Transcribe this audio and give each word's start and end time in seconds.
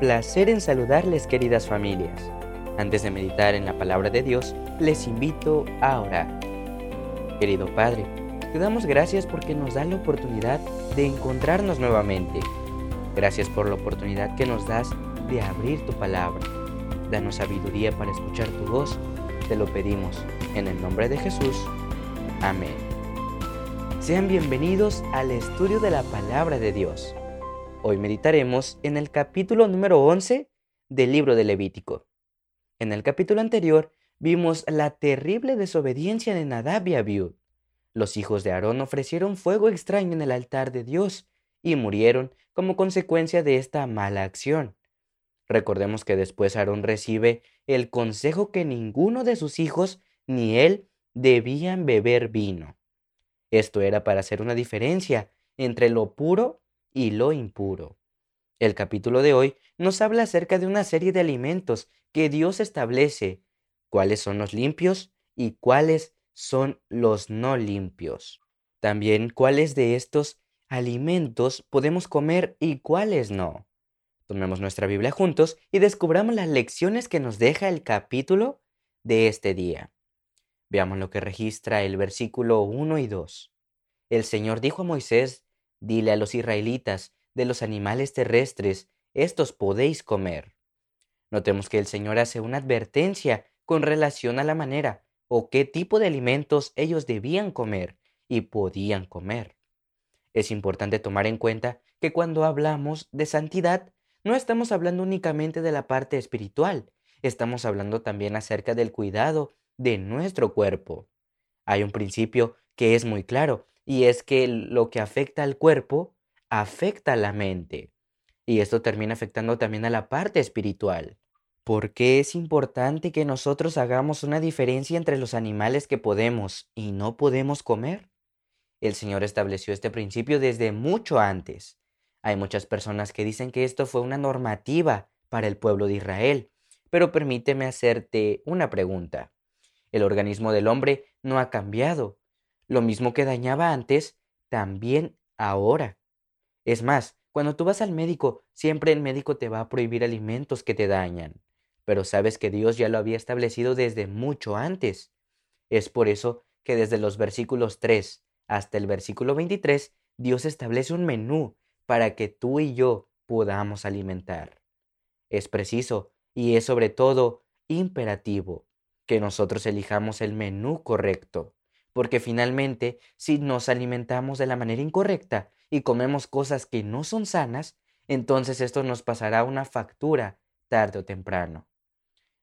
placer 0.00 0.48
en 0.48 0.62
saludarles 0.62 1.26
queridas 1.26 1.66
familias. 1.66 2.18
Antes 2.78 3.02
de 3.02 3.10
meditar 3.10 3.54
en 3.54 3.66
la 3.66 3.76
palabra 3.76 4.08
de 4.08 4.22
Dios, 4.22 4.54
les 4.78 5.06
invito 5.06 5.66
a 5.82 6.00
orar. 6.00 6.40
Querido 7.38 7.66
Padre, 7.74 8.06
te 8.50 8.58
damos 8.58 8.86
gracias 8.86 9.26
porque 9.26 9.54
nos 9.54 9.74
da 9.74 9.84
la 9.84 9.96
oportunidad 9.96 10.58
de 10.96 11.04
encontrarnos 11.04 11.78
nuevamente. 11.78 12.40
Gracias 13.14 13.50
por 13.50 13.68
la 13.68 13.74
oportunidad 13.74 14.34
que 14.36 14.46
nos 14.46 14.66
das 14.66 14.88
de 15.28 15.42
abrir 15.42 15.84
tu 15.84 15.92
palabra. 15.92 16.40
Danos 17.10 17.34
sabiduría 17.34 17.92
para 17.92 18.10
escuchar 18.10 18.48
tu 18.48 18.72
voz. 18.72 18.98
Te 19.48 19.56
lo 19.56 19.66
pedimos 19.66 20.24
en 20.54 20.66
el 20.66 20.80
nombre 20.80 21.10
de 21.10 21.18
Jesús. 21.18 21.56
Amén. 22.40 22.74
Sean 24.00 24.28
bienvenidos 24.28 25.04
al 25.12 25.30
estudio 25.30 25.78
de 25.78 25.90
la 25.90 26.02
palabra 26.04 26.58
de 26.58 26.72
Dios. 26.72 27.14
Hoy 27.82 27.96
meditaremos 27.96 28.78
en 28.82 28.98
el 28.98 29.10
capítulo 29.10 29.66
número 29.66 30.04
11 30.04 30.50
del 30.90 31.12
libro 31.12 31.34
de 31.34 31.44
Levítico. 31.44 32.06
En 32.78 32.92
el 32.92 33.02
capítulo 33.02 33.40
anterior 33.40 33.94
vimos 34.18 34.66
la 34.68 34.90
terrible 34.90 35.56
desobediencia 35.56 36.34
de 36.34 36.44
Nadab 36.44 36.86
y 36.88 36.96
Abiud. 36.96 37.32
Los 37.94 38.18
hijos 38.18 38.44
de 38.44 38.52
Aarón 38.52 38.82
ofrecieron 38.82 39.38
fuego 39.38 39.70
extraño 39.70 40.12
en 40.12 40.20
el 40.20 40.30
altar 40.30 40.72
de 40.72 40.84
Dios 40.84 41.26
y 41.62 41.74
murieron 41.76 42.34
como 42.52 42.76
consecuencia 42.76 43.42
de 43.42 43.56
esta 43.56 43.86
mala 43.86 44.24
acción. 44.24 44.76
Recordemos 45.48 46.04
que 46.04 46.16
después 46.16 46.56
Aarón 46.56 46.82
recibe 46.82 47.42
el 47.66 47.88
consejo 47.88 48.52
que 48.52 48.66
ninguno 48.66 49.24
de 49.24 49.36
sus 49.36 49.58
hijos 49.58 50.02
ni 50.26 50.58
él 50.58 50.86
debían 51.14 51.86
beber 51.86 52.28
vino. 52.28 52.76
Esto 53.50 53.80
era 53.80 54.04
para 54.04 54.20
hacer 54.20 54.42
una 54.42 54.54
diferencia 54.54 55.32
entre 55.56 55.88
lo 55.88 56.14
puro 56.14 56.60
y 56.92 57.10
lo 57.10 57.32
impuro. 57.32 57.98
El 58.58 58.74
capítulo 58.74 59.22
de 59.22 59.32
hoy 59.32 59.56
nos 59.78 60.00
habla 60.00 60.24
acerca 60.24 60.58
de 60.58 60.66
una 60.66 60.84
serie 60.84 61.12
de 61.12 61.20
alimentos 61.20 61.90
que 62.12 62.28
Dios 62.28 62.60
establece, 62.60 63.42
cuáles 63.88 64.20
son 64.20 64.38
los 64.38 64.52
limpios 64.52 65.12
y 65.34 65.52
cuáles 65.52 66.14
son 66.32 66.80
los 66.88 67.30
no 67.30 67.56
limpios. 67.56 68.40
También 68.80 69.30
cuáles 69.30 69.74
de 69.74 69.96
estos 69.96 70.40
alimentos 70.68 71.64
podemos 71.70 72.08
comer 72.08 72.56
y 72.60 72.80
cuáles 72.80 73.30
no. 73.30 73.66
Tomemos 74.26 74.60
nuestra 74.60 74.86
Biblia 74.86 75.10
juntos 75.10 75.58
y 75.72 75.80
descubramos 75.80 76.34
las 76.34 76.48
lecciones 76.48 77.08
que 77.08 77.18
nos 77.18 77.38
deja 77.38 77.68
el 77.68 77.82
capítulo 77.82 78.62
de 79.02 79.28
este 79.28 79.54
día. 79.54 79.92
Veamos 80.68 80.98
lo 80.98 81.10
que 81.10 81.20
registra 81.20 81.82
el 81.82 81.96
versículo 81.96 82.62
1 82.62 82.98
y 82.98 83.06
2. 83.08 83.52
El 84.08 84.24
Señor 84.24 84.60
dijo 84.60 84.82
a 84.82 84.84
Moisés 84.84 85.44
Dile 85.80 86.12
a 86.12 86.16
los 86.16 86.34
israelitas, 86.34 87.14
de 87.34 87.44
los 87.44 87.62
animales 87.62 88.12
terrestres, 88.12 88.88
estos 89.14 89.52
podéis 89.52 90.02
comer. 90.02 90.54
Notemos 91.30 91.68
que 91.68 91.78
el 91.78 91.86
Señor 91.86 92.18
hace 92.18 92.40
una 92.40 92.58
advertencia 92.58 93.46
con 93.64 93.82
relación 93.82 94.38
a 94.38 94.44
la 94.44 94.54
manera 94.54 95.04
o 95.28 95.48
qué 95.48 95.64
tipo 95.64 95.98
de 95.98 96.06
alimentos 96.08 96.72
ellos 96.76 97.06
debían 97.06 97.52
comer 97.52 97.98
y 98.28 98.42
podían 98.42 99.06
comer. 99.06 99.56
Es 100.34 100.50
importante 100.50 100.98
tomar 100.98 101.26
en 101.26 101.38
cuenta 101.38 101.80
que 102.00 102.12
cuando 102.12 102.44
hablamos 102.44 103.08
de 103.12 103.26
santidad, 103.26 103.92
no 104.24 104.34
estamos 104.34 104.72
hablando 104.72 105.02
únicamente 105.02 105.62
de 105.62 105.72
la 105.72 105.86
parte 105.86 106.18
espiritual, 106.18 106.90
estamos 107.22 107.64
hablando 107.64 108.02
también 108.02 108.36
acerca 108.36 108.74
del 108.74 108.92
cuidado 108.92 109.54
de 109.76 109.98
nuestro 109.98 110.52
cuerpo. 110.52 111.08
Hay 111.64 111.82
un 111.82 111.90
principio 111.90 112.56
que 112.74 112.94
es 112.94 113.04
muy 113.04 113.24
claro 113.24 113.69
y 113.90 114.04
es 114.04 114.22
que 114.22 114.46
lo 114.46 114.88
que 114.88 115.00
afecta 115.00 115.42
al 115.42 115.58
cuerpo 115.58 116.14
afecta 116.48 117.14
a 117.14 117.16
la 117.16 117.32
mente. 117.32 117.90
Y 118.46 118.60
esto 118.60 118.82
termina 118.82 119.14
afectando 119.14 119.58
también 119.58 119.84
a 119.84 119.90
la 119.90 120.08
parte 120.08 120.38
espiritual. 120.38 121.18
¿Por 121.64 121.92
qué 121.92 122.20
es 122.20 122.36
importante 122.36 123.10
que 123.10 123.24
nosotros 123.24 123.76
hagamos 123.78 124.22
una 124.22 124.38
diferencia 124.38 124.96
entre 124.96 125.18
los 125.18 125.34
animales 125.34 125.88
que 125.88 125.98
podemos 125.98 126.70
y 126.76 126.92
no 126.92 127.16
podemos 127.16 127.64
comer? 127.64 128.08
El 128.80 128.94
Señor 128.94 129.24
estableció 129.24 129.74
este 129.74 129.90
principio 129.90 130.38
desde 130.38 130.70
mucho 130.70 131.18
antes. 131.18 131.76
Hay 132.22 132.36
muchas 132.36 132.66
personas 132.66 133.12
que 133.12 133.24
dicen 133.24 133.50
que 133.50 133.64
esto 133.64 133.86
fue 133.86 134.02
una 134.02 134.18
normativa 134.18 135.10
para 135.28 135.48
el 135.48 135.56
pueblo 135.56 135.88
de 135.88 135.94
Israel, 135.94 136.52
pero 136.90 137.10
permíteme 137.10 137.66
hacerte 137.66 138.40
una 138.46 138.70
pregunta. 138.70 139.32
El 139.90 140.04
organismo 140.04 140.52
del 140.52 140.68
hombre 140.68 141.06
no 141.24 141.40
ha 141.40 141.50
cambiado, 141.50 142.19
lo 142.70 142.82
mismo 142.82 143.12
que 143.12 143.24
dañaba 143.24 143.72
antes, 143.72 144.16
también 144.48 145.18
ahora. 145.36 145.98
Es 146.64 146.84
más, 146.84 147.18
cuando 147.32 147.56
tú 147.56 147.64
vas 147.64 147.82
al 147.82 147.90
médico, 147.90 148.44
siempre 148.52 148.92
el 148.92 149.00
médico 149.00 149.36
te 149.36 149.48
va 149.48 149.58
a 149.58 149.68
prohibir 149.68 150.04
alimentos 150.04 150.62
que 150.62 150.74
te 150.74 150.86
dañan. 150.86 151.42
Pero 151.84 152.04
sabes 152.04 152.38
que 152.38 152.48
Dios 152.48 152.78
ya 152.78 152.88
lo 152.88 152.98
había 152.98 153.16
establecido 153.16 153.74
desde 153.74 154.06
mucho 154.06 154.56
antes. 154.56 155.12
Es 155.68 155.88
por 155.88 156.06
eso 156.06 156.44
que 156.62 156.76
desde 156.76 156.98
los 156.98 157.16
versículos 157.18 157.80
3 157.80 158.24
hasta 158.46 158.78
el 158.78 158.86
versículo 158.86 159.34
23, 159.34 159.92
Dios 160.16 160.44
establece 160.44 160.94
un 160.94 161.04
menú 161.04 161.56
para 161.86 162.14
que 162.14 162.28
tú 162.28 162.60
y 162.60 162.74
yo 162.74 163.08
podamos 163.26 163.84
alimentar. 163.84 164.62
Es 165.28 165.48
preciso 165.48 166.12
y 166.34 166.54
es 166.54 166.66
sobre 166.66 166.88
todo 166.88 167.42
imperativo 167.66 168.64
que 169.06 169.18
nosotros 169.18 169.66
elijamos 169.66 170.20
el 170.20 170.34
menú 170.34 170.84
correcto 170.84 171.56
porque 171.92 172.20
finalmente 172.20 172.98
si 173.16 173.38
nos 173.38 173.68
alimentamos 173.68 174.38
de 174.38 174.46
la 174.46 174.56
manera 174.56 174.82
incorrecta 174.82 175.50
y 175.70 175.82
comemos 175.82 176.26
cosas 176.26 176.66
que 176.66 176.82
no 176.82 177.04
son 177.04 177.26
sanas, 177.26 177.78
entonces 178.08 178.60
esto 178.60 178.82
nos 178.82 179.02
pasará 179.02 179.44
una 179.44 179.64
factura 179.64 180.38
tarde 180.68 181.00
o 181.00 181.04
temprano. 181.04 181.68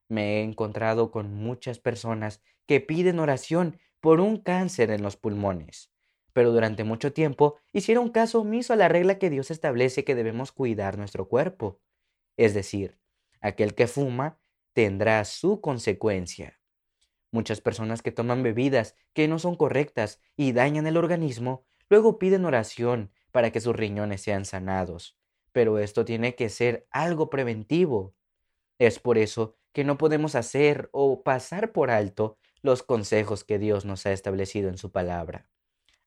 Me 0.09 0.37
he 0.39 0.43
encontrado 0.43 1.11
con 1.11 1.33
muchas 1.33 1.79
personas 1.79 2.41
que 2.65 2.79
piden 2.79 3.19
oración 3.19 3.79
por 3.99 4.21
un 4.21 4.37
cáncer 4.37 4.91
en 4.91 5.01
los 5.01 5.17
pulmones, 5.17 5.91
pero 6.33 6.51
durante 6.51 6.83
mucho 6.83 7.13
tiempo 7.13 7.57
hicieron 7.73 8.09
caso 8.09 8.41
omiso 8.41 8.73
a 8.73 8.77
la 8.77 8.87
regla 8.87 9.17
que 9.17 9.29
Dios 9.29 9.51
establece 9.51 10.03
que 10.03 10.15
debemos 10.15 10.51
cuidar 10.51 10.97
nuestro 10.97 11.27
cuerpo. 11.27 11.81
Es 12.37 12.53
decir, 12.53 12.99
aquel 13.41 13.73
que 13.75 13.87
fuma 13.87 14.39
tendrá 14.73 15.25
su 15.25 15.59
consecuencia. 15.59 16.56
Muchas 17.31 17.61
personas 17.61 18.01
que 18.01 18.11
toman 18.11 18.43
bebidas 18.43 18.95
que 19.13 19.27
no 19.27 19.39
son 19.39 19.55
correctas 19.55 20.21
y 20.35 20.53
dañan 20.53 20.88
el 20.88 20.97
organismo, 20.97 21.65
luego 21.89 22.19
piden 22.19 22.45
oración 22.45 23.11
para 23.31 23.51
que 23.51 23.61
sus 23.61 23.75
riñones 23.75 24.21
sean 24.21 24.45
sanados. 24.45 25.17
Pero 25.51 25.79
esto 25.79 26.05
tiene 26.05 26.35
que 26.35 26.49
ser 26.49 26.88
algo 26.91 27.29
preventivo. 27.29 28.15
Es 28.79 28.99
por 28.99 29.17
eso 29.17 29.55
que 29.73 29.83
no 29.83 29.97
podemos 29.97 30.35
hacer 30.35 30.89
o 30.91 31.23
pasar 31.23 31.71
por 31.71 31.91
alto 31.91 32.38
los 32.61 32.83
consejos 32.83 33.44
que 33.44 33.59
Dios 33.59 33.85
nos 33.85 34.05
ha 34.05 34.11
establecido 34.11 34.69
en 34.69 34.77
su 34.77 34.91
palabra. 34.91 35.49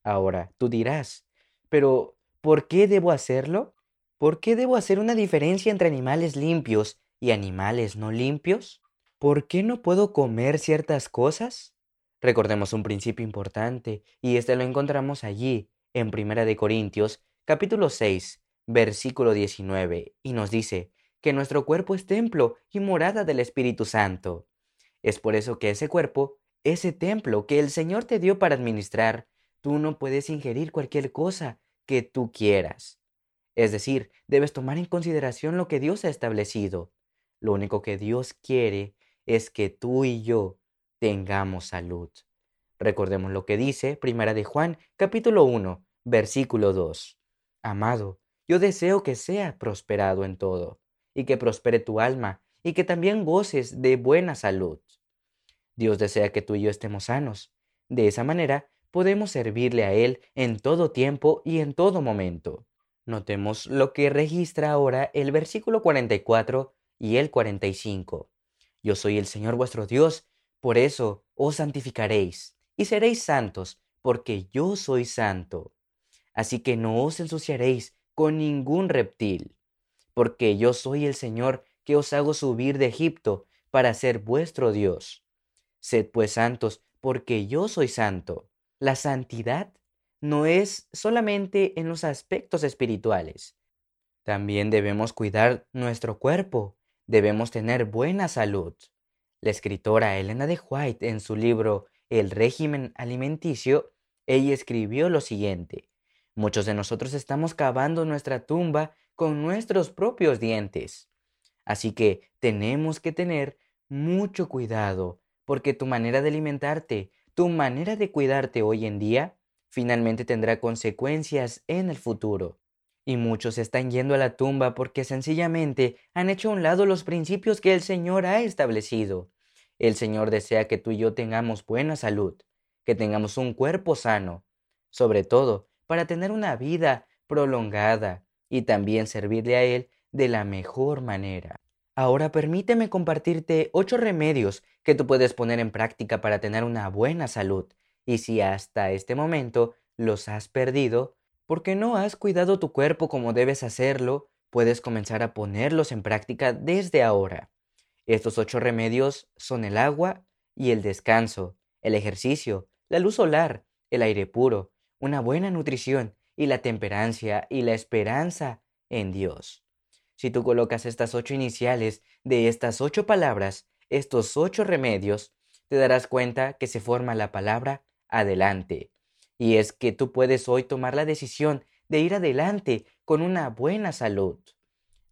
Ahora, 0.03 0.53
tú 0.59 0.69
dirás, 0.69 1.27
pero 1.69 2.17
¿por 2.41 2.69
qué 2.69 2.89
debo 2.89 3.11
hacerlo? 3.13 3.75
¿Por 4.19 4.41
qué 4.41 4.57
debo 4.57 4.77
hacer 4.77 4.99
una 4.99 5.15
diferencia 5.15 5.71
entre 5.71 5.89
animales 5.89 6.37
limpios 6.37 7.01
y 7.21 7.31
animales 7.31 7.97
no 7.97 8.11
limpios? 8.11 8.83
¿Por 9.21 9.47
qué 9.49 9.63
no 9.63 9.83
puedo 9.83 10.15
comer 10.15 10.59
ciertas 10.59 11.11
cosas? 11.11 11.75
Recordemos 12.23 12.73
un 12.73 12.83
principio 12.83 13.23
importante, 13.23 14.03
y 14.23 14.39
este 14.39 14.57
lo 14.57 14.63
encontramos 14.63 15.25
allí, 15.25 15.69
en 15.93 16.11
Primera 16.11 16.47
de 16.47 16.57
Corintios, 16.57 17.23
capítulo 17.45 17.91
6, 17.91 18.43
versículo 18.67 19.35
19, 19.35 20.15
y 20.23 20.33
nos 20.33 20.51
dice 20.51 20.91
que 21.21 21.35
nuestro 21.35 21.67
cuerpo 21.67 21.95
es 21.95 22.07
templo 22.07 22.57
y 22.71 22.81
morada 22.81 23.25
del 23.25 23.41
Espíritu 23.41 23.85
Santo. 23.85 24.47
Es 25.03 25.19
por 25.19 25.35
eso 25.35 25.59
que 25.59 25.69
ese 25.69 25.89
cuerpo, 25.89 26.39
ese 26.65 26.93
templo 26.93 27.47
que 27.47 27.59
el 27.59 27.69
Señor 27.69 28.05
te 28.05 28.21
dio 28.21 28.39
para 28.39 28.55
administrar, 28.55 29.29
tú 29.61 29.79
no 29.79 29.99
puedes 29.99 30.31
ingerir 30.31 30.73
cualquier 30.73 31.13
cosa 31.13 31.61
que 31.85 32.01
tú 32.01 32.33
quieras. 32.33 32.99
Es 33.55 33.71
decir, 33.71 34.13
debes 34.29 34.55
tomar 34.55 34.79
en 34.79 34.87
consideración 34.87 35.59
lo 35.59 35.69
que 35.69 35.79
Dios 35.79 36.07
ha 36.07 36.09
establecido. 36.09 36.91
Lo 37.39 37.53
único 37.53 37.83
que 37.83 37.99
Dios 37.99 38.33
quiere 38.33 38.95
es 39.35 39.49
que 39.51 39.69
tú 39.71 40.05
y 40.05 40.23
yo 40.23 40.59
tengamos 40.99 41.67
salud. 41.67 42.11
Recordemos 42.81 43.31
lo 43.31 43.47
que 43.47 43.57
dice 43.57 43.97
Primera 43.97 44.35
de 44.35 44.43
Juan, 44.43 44.79
capítulo 44.97 45.45
1, 45.45 45.85
versículo 46.05 46.73
2. 46.73 47.17
Amado, 47.63 48.19
yo 48.49 48.59
deseo 48.59 49.05
que 49.05 49.15
sea 49.15 49.57
prosperado 49.57 50.25
en 50.25 50.37
todo, 50.37 50.81
y 51.15 51.27
que 51.27 51.37
prospere 51.37 51.79
tu 51.79 52.01
alma, 52.01 52.43
y 52.65 52.73
que 52.73 52.83
también 52.83 53.25
goces 53.25 53.81
de 53.81 53.95
buena 53.97 54.35
salud. 54.35 54.81
Dios 55.77 55.99
desea 55.99 56.33
que 56.33 56.43
tú 56.43 56.57
y 56.57 56.63
yo 56.63 56.71
estemos 56.71 57.05
sanos. 57.05 57.55
De 57.89 58.09
esa 58.09 58.25
manera 58.25 58.69
podemos 58.91 59.31
servirle 59.31 59.85
a 59.85 59.93
Él 59.93 60.21
en 60.35 60.59
todo 60.59 60.91
tiempo 60.91 61.43
y 61.45 61.61
en 61.61 61.75
todo 61.75 62.03
momento. 62.03 62.67
Notemos 63.07 63.67
lo 63.67 63.93
que 63.93 64.11
registra 64.11 64.73
ahora 64.73 65.11
el 65.15 65.31
versículo 65.31 65.83
44 65.83 66.75
y 66.99 67.17
el 67.17 67.31
45. 67.31 68.30
Yo 68.83 68.95
soy 68.97 69.19
el 69.19 69.27
Señor 69.27 69.57
vuestro 69.57 69.87
Dios, 69.87 70.27
por 70.61 70.79
eso 70.79 71.25
os 71.35 71.57
santificaréis 71.57 72.57
y 72.77 72.87
seréis 72.87 73.23
santos, 73.23 73.81
porque 74.03 74.49
yo 74.53 74.77
soy 74.77 75.05
santo. 75.05 75.75
Así 76.35 76.61
que 76.61 76.77
no 76.77 77.03
os 77.05 77.21
ensuciaréis 77.21 77.97
con 78.15 78.39
ningún 78.39 78.89
reptil. 78.89 79.57
porque 80.15 80.59
yo 80.59 80.73
soy 80.75 81.07
el 81.07 81.15
Señor 81.15 81.65
que 81.85 81.97
os 81.97 82.13
hago 82.13 82.35
subir 82.35 82.79
de 82.79 82.87
Egipto 82.87 83.47
para 83.71 83.95
ser 83.95 84.19
vuestro 84.19 84.73
Dios. 84.73 85.25
Sed 85.81 86.11
pues 86.11 86.33
santos, 86.33 86.85
porque 87.01 87.47
yo 87.47 87.69
soy 87.69 87.89
santo. 87.89 88.51
La 88.79 88.97
santidad 88.97 89.73
no 90.21 90.47
es 90.47 90.89
solamente 90.93 91.79
en 91.81 91.89
los 91.89 92.05
aspectos 92.05 92.65
espirituales. 92.65 93.57
También 94.25 94.71
debemos 94.71 95.13
cuidar 95.13 95.67
nuestro 95.73 96.19
cuerpo, 96.19 96.79
debemos 97.11 97.51
tener 97.51 97.87
buena 97.87 98.29
salud. 98.29 98.73
La 99.41 99.51
escritora 99.51 100.17
Elena 100.19 100.47
de 100.47 100.61
White 100.71 101.09
en 101.09 101.19
su 101.19 101.35
libro 101.35 101.87
El 102.09 102.31
régimen 102.31 102.93
alimenticio, 102.95 103.93
ella 104.29 104.55
escribió 104.55 105.09
lo 105.09 105.21
siguiente. 105.21 105.91
Muchos 106.37 106.67
de 106.67 106.75
nosotros 106.75 107.13
estamos 107.15 107.55
cavando 107.55 108.05
nuestra 108.05 108.47
tumba 108.47 108.95
con 109.17 109.43
nuestros 109.43 109.91
propios 109.91 110.39
dientes. 110.39 111.11
Así 111.65 111.91
que 111.93 112.31
tenemos 112.39 113.01
que 113.01 113.11
tener 113.11 113.59
mucho 113.89 114.49
cuidado, 114.49 115.21
porque 115.45 115.75
tu 115.75 115.87
manera 115.87 116.23
de 116.23 116.29
alimentarte, 116.29 117.11
tu 117.35 117.49
manera 117.49 117.97
de 117.97 118.13
cuidarte 118.13 118.63
hoy 118.63 118.87
en 118.87 119.01
día, 119.01 119.37
finalmente 119.69 120.25
tendrá 120.25 120.61
consecuencias 120.61 121.65
en 121.67 121.91
el 121.91 121.97
futuro. 121.97 122.60
Y 123.11 123.17
muchos 123.17 123.59
están 123.59 123.91
yendo 123.91 124.15
a 124.15 124.19
la 124.19 124.37
tumba 124.37 124.77
porque 124.77 125.03
sencillamente 125.03 125.97
han 126.15 126.31
hecho 126.31 126.49
a 126.49 126.53
un 126.53 126.63
lado 126.63 126.87
los 126.87 127.03
principios 127.03 127.61
que 127.61 127.75
el 127.75 127.81
Señor 127.81 128.25
ha 128.25 128.41
establecido. 128.41 129.33
El 129.81 129.97
Señor 129.97 130.31
desea 130.31 130.69
que 130.69 130.79
tú 130.79 130.93
y 130.93 130.99
yo 130.99 131.13
tengamos 131.13 131.67
buena 131.67 131.97
salud, 131.97 132.41
que 132.85 132.95
tengamos 132.95 133.37
un 133.37 133.53
cuerpo 133.53 133.97
sano, 133.97 134.45
sobre 134.91 135.25
todo 135.25 135.67
para 135.89 136.07
tener 136.07 136.31
una 136.31 136.55
vida 136.55 137.09
prolongada 137.27 138.23
y 138.49 138.63
también 138.63 139.09
servirle 139.09 139.57
a 139.57 139.65
Él 139.65 139.89
de 140.13 140.29
la 140.29 140.45
mejor 140.45 141.01
manera. 141.01 141.57
Ahora 141.97 142.31
permíteme 142.31 142.91
compartirte 142.91 143.71
ocho 143.73 143.97
remedios 143.97 144.63
que 144.85 144.95
tú 144.95 145.09
puedes 145.09 145.35
poner 145.35 145.59
en 145.59 145.73
práctica 145.73 146.21
para 146.21 146.39
tener 146.39 146.63
una 146.63 146.89
buena 146.89 147.27
salud. 147.27 147.67
Y 148.07 148.19
si 148.19 148.41
hasta 148.41 148.93
este 148.93 149.17
momento 149.17 149.75
los 149.97 150.29
has 150.29 150.47
perdido, 150.47 151.17
porque 151.51 151.75
no 151.75 151.97
has 151.97 152.15
cuidado 152.15 152.61
tu 152.61 152.71
cuerpo 152.71 153.09
como 153.09 153.33
debes 153.33 153.65
hacerlo, 153.65 154.31
puedes 154.51 154.81
comenzar 154.81 155.21
a 155.25 155.35
ponerlos 155.35 155.91
en 155.91 156.05
práctica 156.05 156.53
desde 156.53 157.03
ahora. 157.03 157.51
Estos 158.07 158.39
ocho 158.39 158.61
remedios 158.61 159.29
son 159.37 159.65
el 159.65 159.77
agua 159.77 160.25
y 160.55 160.71
el 160.71 160.81
descanso, 160.81 161.57
el 161.83 161.97
ejercicio, 161.97 162.69
la 162.89 163.01
luz 163.01 163.17
solar, 163.17 163.67
el 163.91 164.03
aire 164.03 164.27
puro, 164.27 164.73
una 165.01 165.19
buena 165.19 165.51
nutrición 165.51 166.15
y 166.37 166.47
la 166.47 166.59
temperancia 166.59 167.49
y 167.51 167.63
la 167.63 167.75
esperanza 167.75 168.63
en 168.89 169.11
Dios. 169.11 169.65
Si 170.15 170.31
tú 170.31 170.45
colocas 170.45 170.87
estas 170.87 171.17
ocho 171.17 171.35
iniciales 171.35 172.05
de 172.23 172.47
estas 172.47 172.81
ocho 172.81 173.07
palabras, 173.07 173.69
estos 173.89 174.37
ocho 174.37 174.63
remedios, 174.63 175.35
te 175.67 175.79
darás 175.79 176.07
cuenta 176.07 176.53
que 176.53 176.69
se 176.69 176.79
forma 176.79 177.17
la 177.17 177.33
palabra 177.33 177.85
adelante, 178.07 178.93
y 179.41 179.57
es 179.57 179.73
que 179.73 179.91
tú 179.93 180.13
puedes 180.13 180.51
hoy 180.51 180.65
tomar 180.65 180.95
la 180.95 181.07
decisión 181.07 181.65
de 181.89 182.01
ir 182.01 182.15
adelante 182.15 182.85
con 183.07 183.23
una 183.23 183.49
buena 183.49 183.91
salud. 183.91 184.39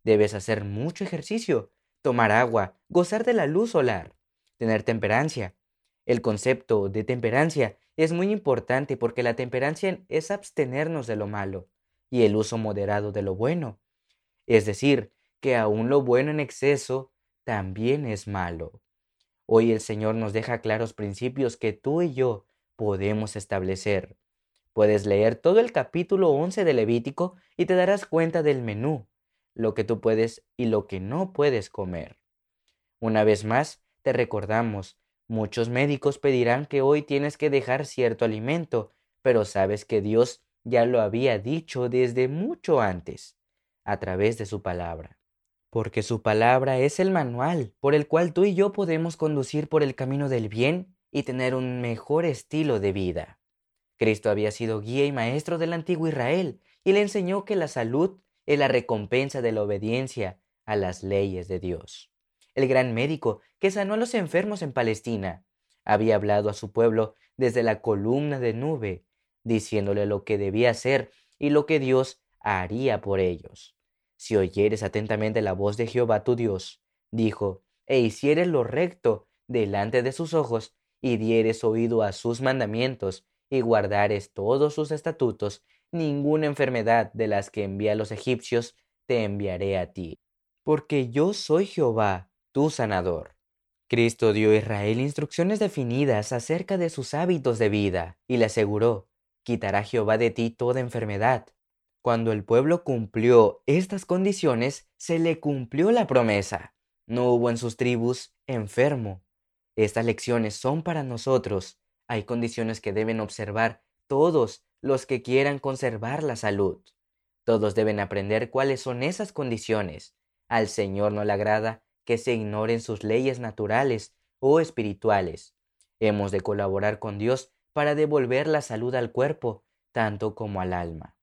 Debes 0.04 0.34
hacer 0.34 0.64
mucho 0.64 1.02
ejercicio, 1.02 1.72
tomar 2.02 2.30
agua, 2.30 2.76
gozar 2.90 3.25
de 3.25 3.32
la 3.32 3.46
luz 3.46 3.70
solar, 3.70 4.14
tener 4.58 4.82
temperancia. 4.82 5.56
El 6.04 6.20
concepto 6.20 6.90
de 6.90 7.04
temperancia 7.04 7.78
es 7.96 8.12
muy 8.12 8.30
importante 8.30 8.98
porque 8.98 9.22
la 9.22 9.34
temperancia 9.34 10.04
es 10.10 10.31
abstenernos 10.31 11.06
de 11.06 11.16
lo 11.16 11.26
malo 11.26 11.70
y 12.10 12.24
el 12.24 12.36
uso 12.36 12.58
moderado 12.58 13.12
de 13.12 13.22
lo 13.22 13.34
bueno. 13.34 13.81
Es 14.46 14.66
decir, 14.66 15.10
que 15.40 15.56
aún 15.56 15.88
lo 15.88 16.02
bueno 16.02 16.31
en 16.32 16.40
exceso 16.40 17.14
también 17.44 18.04
es 18.04 18.28
malo. 18.28 18.82
Hoy 19.46 19.72
el 19.72 19.81
Señor 19.81 20.16
nos 20.16 20.34
deja 20.34 20.60
claros 20.60 20.92
principios 20.92 21.56
que 21.56 21.72
tú 21.72 22.02
y 22.02 22.12
yo 22.12 22.44
podemos 22.78 23.34
establecer. 23.34 24.16
Puedes 24.72 25.04
leer 25.04 25.34
todo 25.34 25.58
el 25.58 25.72
capítulo 25.72 26.30
11 26.30 26.64
de 26.64 26.72
Levítico 26.75 27.34
y 27.56 27.66
te 27.66 27.75
darás 27.75 28.06
cuenta 28.06 28.44
del 28.44 28.62
menú, 28.62 29.08
lo 29.52 29.75
que 29.75 29.82
tú 29.82 30.00
puedes 30.00 30.44
y 30.56 30.66
lo 30.66 30.86
que 30.86 31.00
no 31.00 31.32
puedes 31.32 31.70
comer. 31.70 32.20
Una 33.00 33.25
vez 33.25 33.44
más, 33.44 33.82
te 34.02 34.12
recordamos, 34.12 34.96
muchos 35.26 35.69
médicos 35.69 36.20
pedirán 36.20 36.66
que 36.66 36.80
hoy 36.80 37.02
tienes 37.02 37.36
que 37.36 37.50
dejar 37.50 37.84
cierto 37.84 38.25
alimento, 38.25 38.94
pero 39.22 39.44
sabes 39.44 39.84
que 39.84 40.00
Dios 40.00 40.44
ya 40.62 40.86
lo 40.86 41.00
había 41.00 41.40
dicho 41.40 41.88
desde 41.88 42.28
mucho 42.28 42.81
antes, 42.81 43.36
a 43.82 43.98
través 43.98 44.38
de 44.38 44.46
su 44.46 44.62
palabra. 44.62 45.19
Porque 45.70 46.04
su 46.04 46.22
palabra 46.22 46.78
es 46.78 47.00
el 47.00 47.10
manual 47.10 47.74
por 47.81 47.96
el 47.96 48.06
cual 48.06 48.32
tú 48.32 48.44
y 48.44 48.54
yo 48.54 48.70
podemos 48.70 49.16
conducir 49.16 49.69
por 49.69 49.82
el 49.82 49.96
camino 49.96 50.28
del 50.28 50.48
bien 50.48 50.94
y 51.10 51.22
tener 51.22 51.55
un 51.55 51.81
mejor 51.81 52.25
estilo 52.25 52.81
de 52.81 52.93
vida. 52.93 53.38
Cristo 53.96 54.31
había 54.31 54.50
sido 54.50 54.81
guía 54.81 55.05
y 55.05 55.12
maestro 55.12 55.58
del 55.58 55.72
antiguo 55.72 56.08
Israel 56.08 56.60
y 56.84 56.93
le 56.93 57.02
enseñó 57.02 57.44
que 57.44 57.56
la 57.56 57.69
salud 57.69 58.20
es 58.46 58.58
la 58.58 58.69
recompensa 58.69 59.43
de 59.43 59.52
la 59.52 59.62
obediencia 59.62 60.40
a 60.64 60.76
las 60.76 61.02
leyes 61.02 61.49
de 61.49 61.58
Dios. 61.60 62.10
El 62.55 62.69
gran 62.69 62.94
médico 62.94 63.40
que 63.58 63.70
sanó 63.70 63.94
a 63.94 63.96
los 63.96 64.14
enfermos 64.14 64.62
en 64.62 64.72
Palestina 64.72 65.44
había 65.84 66.14
hablado 66.14 66.49
a 66.49 66.55
su 66.55 66.72
pueblo 66.72 67.14
desde 67.37 67.62
la 67.62 67.81
columna 67.81 68.38
de 68.40 68.52
nube, 68.52 69.05
diciéndole 69.44 70.06
lo 70.06 70.25
que 70.25 70.38
debía 70.38 70.70
hacer 70.70 71.10
y 71.38 71.50
lo 71.50 71.66
que 71.66 71.78
Dios 71.78 72.22
haría 72.40 73.00
por 73.00 73.20
ellos. 73.20 73.76
Si 74.16 74.37
oyeres 74.37 74.82
atentamente 74.82 75.40
la 75.43 75.52
voz 75.52 75.76
de 75.76 75.87
Jehová 75.87 76.25
tu 76.25 76.37
Dios, 76.37 76.82
dijo, 77.10 77.62
e 77.87 78.00
hicieres 78.00 78.49
lo 78.49 78.64
recto 78.64 79.28
delante 79.46 80.02
de 80.02 80.12
sus 80.12 80.34
ojos, 80.34 80.76
y 81.00 81.16
dieres 81.16 81.64
oído 81.64 82.02
a 82.02 82.12
sus 82.12 82.40
mandamientos, 82.40 83.26
y 83.50 83.60
guardares 83.60 84.32
todos 84.32 84.74
sus 84.74 84.90
estatutos, 84.90 85.64
ninguna 85.90 86.46
enfermedad 86.46 87.12
de 87.12 87.28
las 87.28 87.50
que 87.50 87.64
envía 87.64 87.94
los 87.94 88.12
egipcios 88.12 88.76
te 89.06 89.24
enviaré 89.24 89.78
a 89.78 89.92
ti. 89.92 90.20
Porque 90.64 91.08
yo 91.08 91.32
soy 91.32 91.66
Jehová, 91.66 92.30
tu 92.52 92.70
sanador. 92.70 93.36
Cristo 93.88 94.34
dio 94.34 94.50
a 94.50 94.56
Israel 94.56 95.00
instrucciones 95.00 95.58
definidas 95.58 96.32
acerca 96.32 96.76
de 96.76 96.90
sus 96.90 97.14
hábitos 97.14 97.58
de 97.58 97.70
vida, 97.70 98.18
y 98.28 98.36
le 98.36 98.44
aseguró, 98.44 99.08
quitará 99.44 99.82
Jehová 99.82 100.18
de 100.18 100.30
ti 100.30 100.50
toda 100.50 100.80
enfermedad. 100.80 101.46
Cuando 102.02 102.32
el 102.32 102.44
pueblo 102.44 102.84
cumplió 102.84 103.62
estas 103.67 104.05
condiciones, 104.05 104.90
se 104.98 105.19
le 105.19 105.40
cumplió 105.40 105.90
la 105.90 106.06
promesa. 106.06 106.74
No 107.06 107.32
hubo 107.32 107.48
en 107.48 107.56
sus 107.56 107.76
tribus 107.78 108.34
enfermo. 108.46 109.22
Estas 109.79 110.05
lecciones 110.05 110.56
son 110.56 110.82
para 110.82 111.05
nosotros 111.05 111.79
hay 112.08 112.25
condiciones 112.25 112.81
que 112.81 112.93
deben 112.93 113.20
observar 113.20 113.82
todos 114.08 114.65
los 114.81 115.06
que 115.06 115.23
quieran 115.23 115.61
conservar 115.61 116.25
la 116.25 116.35
salud. 116.35 116.82
Todos 117.44 117.77
deben 117.77 118.01
aprender 118.01 118.51
cuáles 118.51 118.81
son 118.81 119.05
esas 119.05 119.32
condiciones. 119.32 120.17
Al 120.49 120.67
Señor 120.67 121.13
no 121.13 121.25
le 121.25 121.32
agrada 121.32 121.85
que 122.05 122.19
se 122.19 122.32
ignoren 122.35 122.81
sus 122.81 123.05
leyes 123.05 123.39
naturales 123.39 124.17
o 124.41 124.58
espirituales. 124.58 125.55
Hemos 126.01 126.32
de 126.32 126.41
colaborar 126.41 126.99
con 126.99 127.19
Dios 127.19 127.53
para 127.73 127.94
devolver 127.94 128.49
la 128.49 128.63
salud 128.63 128.97
al 128.97 129.13
cuerpo, 129.13 129.63
tanto 129.93 130.35
como 130.35 130.61
al 130.61 130.73
alma. 130.73 131.17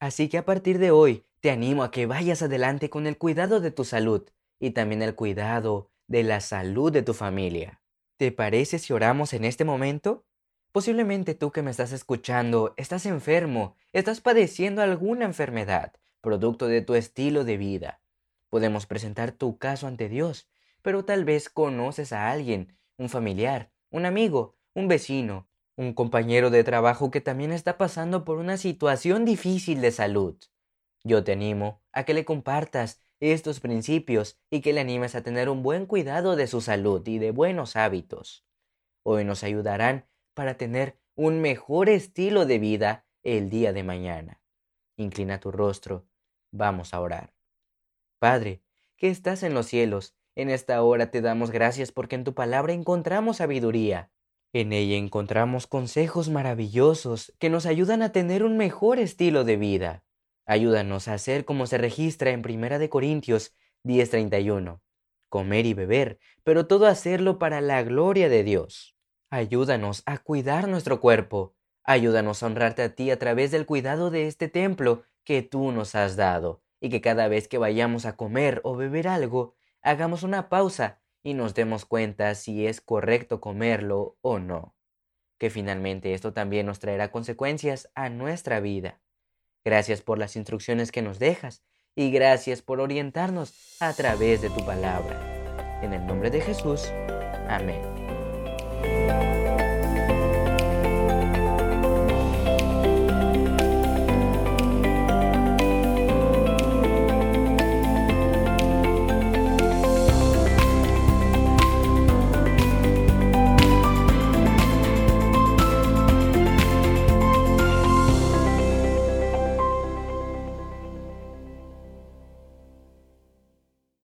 Así 0.00 0.28
que 0.28 0.36
a 0.36 0.44
partir 0.44 0.78
de 0.78 0.90
hoy 0.90 1.24
te 1.40 1.50
animo 1.50 1.82
a 1.82 1.90
que 1.90 2.04
vayas 2.04 2.42
adelante 2.42 2.90
con 2.90 3.06
el 3.06 3.16
cuidado 3.16 3.60
de 3.60 3.70
tu 3.70 3.84
salud 3.84 4.28
y 4.60 4.72
también 4.72 5.00
el 5.00 5.14
cuidado 5.14 5.90
de 6.08 6.24
la 6.24 6.40
salud 6.40 6.92
de 6.92 7.02
tu 7.02 7.14
familia. 7.14 7.81
¿Te 8.16 8.30
parece 8.30 8.78
si 8.78 8.92
oramos 8.92 9.32
en 9.32 9.44
este 9.44 9.64
momento? 9.64 10.24
Posiblemente 10.70 11.34
tú 11.34 11.50
que 11.50 11.62
me 11.62 11.70
estás 11.70 11.92
escuchando 11.92 12.72
estás 12.76 13.04
enfermo, 13.04 13.76
estás 13.92 14.20
padeciendo 14.20 14.80
alguna 14.80 15.24
enfermedad, 15.24 15.92
producto 16.20 16.66
de 16.68 16.82
tu 16.82 16.94
estilo 16.94 17.44
de 17.44 17.56
vida. 17.56 18.00
Podemos 18.48 18.86
presentar 18.86 19.32
tu 19.32 19.58
caso 19.58 19.86
ante 19.86 20.08
Dios, 20.08 20.48
pero 20.82 21.04
tal 21.04 21.24
vez 21.24 21.48
conoces 21.48 22.12
a 22.12 22.30
alguien, 22.30 22.76
un 22.96 23.08
familiar, 23.08 23.70
un 23.90 24.06
amigo, 24.06 24.56
un 24.74 24.88
vecino, 24.88 25.48
un 25.76 25.92
compañero 25.92 26.50
de 26.50 26.64
trabajo 26.64 27.10
que 27.10 27.20
también 27.20 27.52
está 27.52 27.76
pasando 27.76 28.24
por 28.24 28.38
una 28.38 28.56
situación 28.56 29.24
difícil 29.24 29.80
de 29.80 29.90
salud. 29.90 30.36
Yo 31.02 31.24
te 31.24 31.32
animo 31.32 31.82
a 31.92 32.04
que 32.04 32.14
le 32.14 32.24
compartas 32.24 33.01
estos 33.22 33.60
principios 33.60 34.36
y 34.50 34.62
que 34.62 34.72
le 34.72 34.80
animes 34.80 35.14
a 35.14 35.22
tener 35.22 35.48
un 35.48 35.62
buen 35.62 35.86
cuidado 35.86 36.34
de 36.34 36.48
su 36.48 36.60
salud 36.60 37.06
y 37.06 37.18
de 37.18 37.30
buenos 37.30 37.76
hábitos. 37.76 38.44
Hoy 39.04 39.24
nos 39.24 39.44
ayudarán 39.44 40.08
para 40.34 40.56
tener 40.56 40.98
un 41.14 41.40
mejor 41.40 41.88
estilo 41.88 42.46
de 42.46 42.58
vida 42.58 43.06
el 43.22 43.48
día 43.48 43.72
de 43.72 43.84
mañana. 43.84 44.42
Inclina 44.96 45.38
tu 45.38 45.52
rostro, 45.52 46.04
vamos 46.50 46.94
a 46.94 47.00
orar. 47.00 47.32
Padre, 48.18 48.60
que 48.96 49.08
estás 49.08 49.44
en 49.44 49.54
los 49.54 49.66
cielos, 49.66 50.16
en 50.34 50.50
esta 50.50 50.82
hora 50.82 51.12
te 51.12 51.20
damos 51.20 51.52
gracias 51.52 51.92
porque 51.92 52.16
en 52.16 52.24
tu 52.24 52.34
palabra 52.34 52.72
encontramos 52.72 53.36
sabiduría. 53.36 54.10
En 54.52 54.72
ella 54.72 54.96
encontramos 54.96 55.68
consejos 55.68 56.28
maravillosos 56.28 57.32
que 57.38 57.50
nos 57.50 57.66
ayudan 57.66 58.02
a 58.02 58.10
tener 58.10 58.42
un 58.42 58.56
mejor 58.56 58.98
estilo 58.98 59.44
de 59.44 59.56
vida. 59.56 60.04
Ayúdanos 60.46 61.08
a 61.08 61.14
hacer 61.14 61.44
como 61.44 61.66
se 61.66 61.78
registra 61.78 62.30
en 62.30 62.42
1 62.42 62.88
Corintios 62.88 63.54
10:31, 63.84 64.82
comer 65.28 65.66
y 65.66 65.74
beber, 65.74 66.18
pero 66.44 66.66
todo 66.66 66.86
hacerlo 66.86 67.38
para 67.38 67.60
la 67.60 67.82
gloria 67.82 68.28
de 68.28 68.42
Dios. 68.44 68.96
Ayúdanos 69.30 70.02
a 70.06 70.18
cuidar 70.18 70.68
nuestro 70.68 71.00
cuerpo. 71.00 71.54
Ayúdanos 71.84 72.42
a 72.42 72.46
honrarte 72.46 72.82
a 72.82 72.94
ti 72.94 73.10
a 73.10 73.18
través 73.18 73.50
del 73.50 73.66
cuidado 73.66 74.10
de 74.10 74.26
este 74.26 74.48
templo 74.48 75.04
que 75.24 75.42
tú 75.42 75.72
nos 75.72 75.94
has 75.94 76.16
dado, 76.16 76.62
y 76.80 76.90
que 76.90 77.00
cada 77.00 77.28
vez 77.28 77.48
que 77.48 77.58
vayamos 77.58 78.04
a 78.04 78.16
comer 78.16 78.60
o 78.64 78.76
beber 78.76 79.08
algo, 79.08 79.54
hagamos 79.82 80.22
una 80.22 80.48
pausa 80.48 81.00
y 81.22 81.34
nos 81.34 81.54
demos 81.54 81.84
cuenta 81.86 82.34
si 82.34 82.66
es 82.66 82.80
correcto 82.80 83.40
comerlo 83.40 84.18
o 84.20 84.38
no. 84.38 84.76
Que 85.38 85.50
finalmente 85.50 86.14
esto 86.14 86.32
también 86.32 86.66
nos 86.66 86.80
traerá 86.80 87.10
consecuencias 87.12 87.90
a 87.94 88.08
nuestra 88.10 88.60
vida. 88.60 89.00
Gracias 89.64 90.02
por 90.02 90.18
las 90.18 90.36
instrucciones 90.36 90.92
que 90.92 91.02
nos 91.02 91.18
dejas 91.18 91.62
y 91.94 92.10
gracias 92.10 92.62
por 92.62 92.80
orientarnos 92.80 93.76
a 93.80 93.92
través 93.92 94.42
de 94.42 94.50
tu 94.50 94.64
palabra. 94.64 95.80
En 95.82 95.92
el 95.92 96.06
nombre 96.06 96.30
de 96.30 96.40
Jesús. 96.40 96.90
Amén. 97.48 98.01